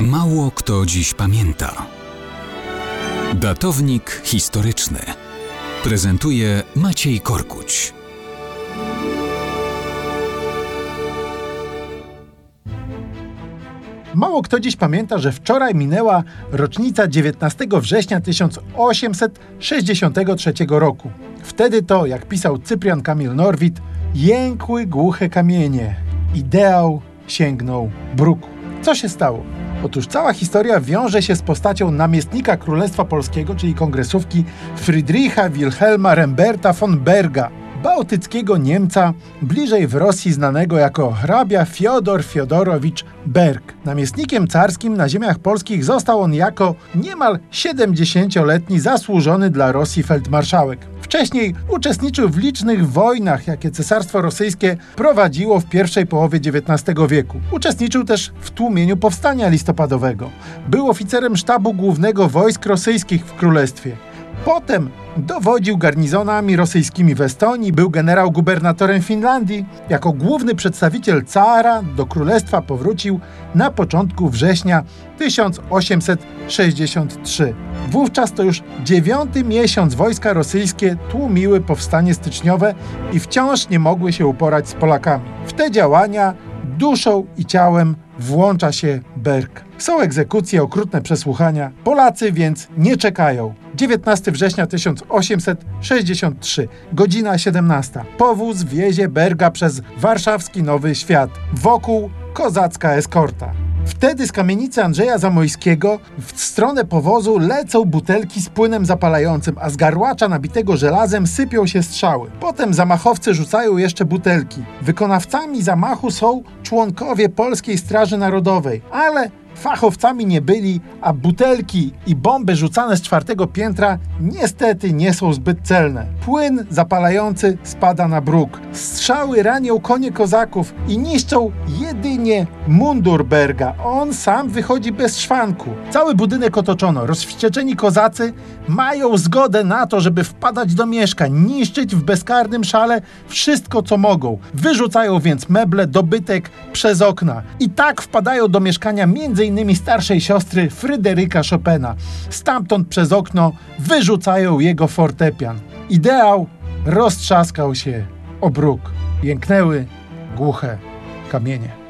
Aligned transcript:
Mało 0.00 0.50
kto 0.50 0.86
dziś 0.86 1.14
pamięta. 1.14 1.86
Datownik 3.34 4.20
historyczny 4.24 4.98
prezentuje 5.84 6.62
Maciej 6.76 7.20
Korkuć. 7.20 7.94
Mało 14.14 14.42
kto 14.42 14.60
dziś 14.60 14.76
pamięta, 14.76 15.18
że 15.18 15.32
wczoraj 15.32 15.74
minęła 15.74 16.22
rocznica 16.52 17.08
19 17.08 17.66
września 17.80 18.20
1863 18.20 20.52
roku. 20.68 21.10
Wtedy 21.42 21.82
to, 21.82 22.06
jak 22.06 22.28
pisał 22.28 22.58
Cyprian 22.58 23.02
Kamil 23.02 23.34
Norwid, 23.34 23.80
jękły 24.14 24.86
głuche 24.86 25.28
kamienie. 25.28 25.96
Ideał 26.34 27.02
sięgnął 27.26 27.90
bruku. 28.16 28.48
Co 28.82 28.94
się 28.94 29.08
stało? 29.08 29.65
Otóż 29.86 30.06
cała 30.06 30.32
historia 30.32 30.80
wiąże 30.80 31.22
się 31.22 31.36
z 31.36 31.42
postacią 31.42 31.90
namiestnika 31.90 32.56
Królestwa 32.56 33.04
Polskiego, 33.04 33.54
czyli 33.54 33.74
kongresówki 33.74 34.44
Friedricha 34.76 35.48
Wilhelma 35.50 36.14
Remberta 36.14 36.72
von 36.72 36.98
Berga, 36.98 37.50
bałtyckiego 37.86 38.56
Niemca, 38.56 39.12
bliżej 39.42 39.86
w 39.86 39.94
Rosji 39.94 40.32
znanego 40.32 40.78
jako 40.78 41.12
hrabia 41.12 41.64
Fiodor 41.64 42.24
Fiodorowicz 42.24 43.04
Berg. 43.26 43.74
Namiestnikiem 43.84 44.48
carskim 44.48 44.96
na 44.96 45.08
ziemiach 45.08 45.38
polskich 45.38 45.84
został 45.84 46.20
on 46.20 46.34
jako 46.34 46.74
niemal 46.94 47.38
70-letni 47.52 48.80
zasłużony 48.80 49.50
dla 49.50 49.72
Rosji 49.72 50.02
feldmarszałek. 50.02 50.86
Wcześniej 51.00 51.54
uczestniczył 51.68 52.28
w 52.28 52.36
licznych 52.36 52.90
wojnach, 52.90 53.46
jakie 53.46 53.70
Cesarstwo 53.70 54.22
Rosyjskie 54.22 54.76
prowadziło 54.96 55.60
w 55.60 55.66
pierwszej 55.66 56.06
połowie 56.06 56.38
XIX 56.38 56.98
wieku. 57.08 57.40
Uczestniczył 57.52 58.04
też 58.04 58.32
w 58.40 58.50
tłumieniu 58.50 58.96
powstania 58.96 59.48
listopadowego. 59.48 60.30
Był 60.68 60.90
oficerem 60.90 61.36
sztabu 61.36 61.74
głównego 61.74 62.28
wojsk 62.28 62.66
rosyjskich 62.66 63.26
w 63.26 63.34
królestwie. 63.34 63.96
Potem 64.44 64.90
dowodził 65.18 65.78
garnizonami 65.78 66.56
rosyjskimi 66.56 67.14
w 67.14 67.20
Estonii, 67.20 67.72
był 67.72 67.90
generał-gubernatorem 67.90 69.02
Finlandii. 69.02 69.66
Jako 69.88 70.12
główny 70.12 70.54
przedstawiciel 70.54 71.24
cara 71.24 71.82
do 71.82 72.06
królestwa 72.06 72.62
powrócił 72.62 73.20
na 73.54 73.70
początku 73.70 74.28
września 74.28 74.82
1863. 75.18 77.54
Wówczas 77.90 78.32
to 78.32 78.42
już 78.42 78.62
dziewiąty 78.84 79.44
miesiąc 79.44 79.94
wojska 79.94 80.32
rosyjskie 80.32 80.96
tłumiły 81.10 81.60
powstanie 81.60 82.14
styczniowe 82.14 82.74
i 83.12 83.20
wciąż 83.20 83.68
nie 83.68 83.78
mogły 83.78 84.12
się 84.12 84.26
uporać 84.26 84.68
z 84.68 84.74
Polakami. 84.74 85.24
W 85.46 85.52
te 85.52 85.70
działania 85.70 86.34
duszą 86.64 87.26
i 87.36 87.44
ciałem 87.44 87.96
włącza 88.18 88.72
się 88.72 89.00
Berg. 89.16 89.64
Są 89.78 90.00
egzekucje, 90.00 90.62
okrutne 90.62 91.02
przesłuchania. 91.02 91.70
Polacy 91.84 92.32
więc 92.32 92.68
nie 92.78 92.96
czekają. 92.96 93.54
19 93.74 94.32
września 94.32 94.66
1863, 94.66 96.68
godzina 96.92 97.38
17. 97.38 98.04
Powóz 98.18 98.62
wiezie 98.62 99.08
Berga 99.08 99.50
przez 99.50 99.82
warszawski 99.98 100.62
Nowy 100.62 100.94
Świat. 100.94 101.30
Wokół 101.52 102.10
kozacka 102.34 102.94
eskorta. 102.94 103.65
Wtedy 103.86 104.26
z 104.26 104.32
kamienicy 104.32 104.84
Andrzeja 104.84 105.18
Zamojskiego 105.18 105.98
w 106.18 106.40
stronę 106.40 106.84
powozu 106.84 107.38
lecą 107.38 107.84
butelki 107.84 108.40
z 108.40 108.48
płynem 108.48 108.86
zapalającym, 108.86 109.56
a 109.60 109.70
z 109.70 109.76
garłacza 109.76 110.28
nabitego 110.28 110.76
żelazem 110.76 111.26
sypią 111.26 111.66
się 111.66 111.82
strzały. 111.82 112.30
Potem 112.40 112.74
zamachowcy 112.74 113.34
rzucają 113.34 113.76
jeszcze 113.76 114.04
butelki. 114.04 114.62
Wykonawcami 114.82 115.62
zamachu 115.62 116.10
są 116.10 116.42
członkowie 116.62 117.28
Polskiej 117.28 117.78
Straży 117.78 118.18
Narodowej, 118.18 118.82
ale 118.92 119.30
fachowcami 119.54 120.26
nie 120.26 120.40
byli, 120.40 120.80
a 121.00 121.12
butelki 121.12 121.92
i 122.06 122.16
bomby 122.16 122.56
rzucane 122.56 122.96
z 122.96 123.02
czwartego 123.02 123.46
piętra 123.46 123.98
niestety 124.20 124.92
nie 124.92 125.14
są 125.14 125.32
zbyt 125.32 125.58
celne. 125.62 126.06
Płyn 126.24 126.66
zapalający 126.70 127.58
spada 127.62 128.08
na 128.08 128.20
bruk. 128.20 128.60
Strzały 128.72 129.42
ranią 129.42 129.80
konie 129.80 130.12
kozaków 130.12 130.74
i 130.88 130.98
niszczą 130.98 131.50
jedynie 131.80 132.46
mundur 132.68 133.24
Berga. 133.24 133.74
On 133.84 134.14
sam 134.14 134.48
wychodzi 134.48 134.92
bez 134.92 135.18
szwanku. 135.18 135.70
Cały 135.90 136.14
budynek 136.14 136.58
otoczono. 136.58 137.06
Rozwścieczeni 137.06 137.76
kozacy 137.76 138.32
mają 138.68 139.18
zgodę 139.18 139.64
na 139.64 139.86
to, 139.86 140.00
żeby 140.00 140.24
wpadać 140.24 140.74
do 140.74 140.86
mieszkań, 140.86 141.32
niszczyć 141.32 141.96
w 141.96 142.02
bezkarnym 142.02 142.64
szale 142.64 143.00
wszystko, 143.28 143.82
co 143.82 143.96
mogą. 143.96 144.38
Wyrzucają 144.54 145.20
więc 145.20 145.48
meble, 145.48 145.86
dobytek 145.86 146.50
przez 146.72 147.02
okna. 147.02 147.42
I 147.60 147.70
tak 147.70 148.02
wpadają 148.02 148.48
do 148.48 148.60
mieszkania 148.60 149.08
innymi 149.44 149.76
starszej 149.76 150.20
siostry 150.20 150.70
Fryderyka 150.70 151.40
Chopina. 151.50 151.94
Stamtąd 152.30 152.88
przez 152.88 153.12
okno 153.12 153.52
wyrzucają 154.06 154.58
jego 154.58 154.86
fortepian. 154.88 155.58
Ideał 155.90 156.46
roztrzaskał 156.84 157.74
się 157.74 158.06
o 158.40 158.50
bruk. 158.50 158.80
Jęknęły 159.22 159.86
głuche 160.36 160.78
kamienie. 161.30 161.85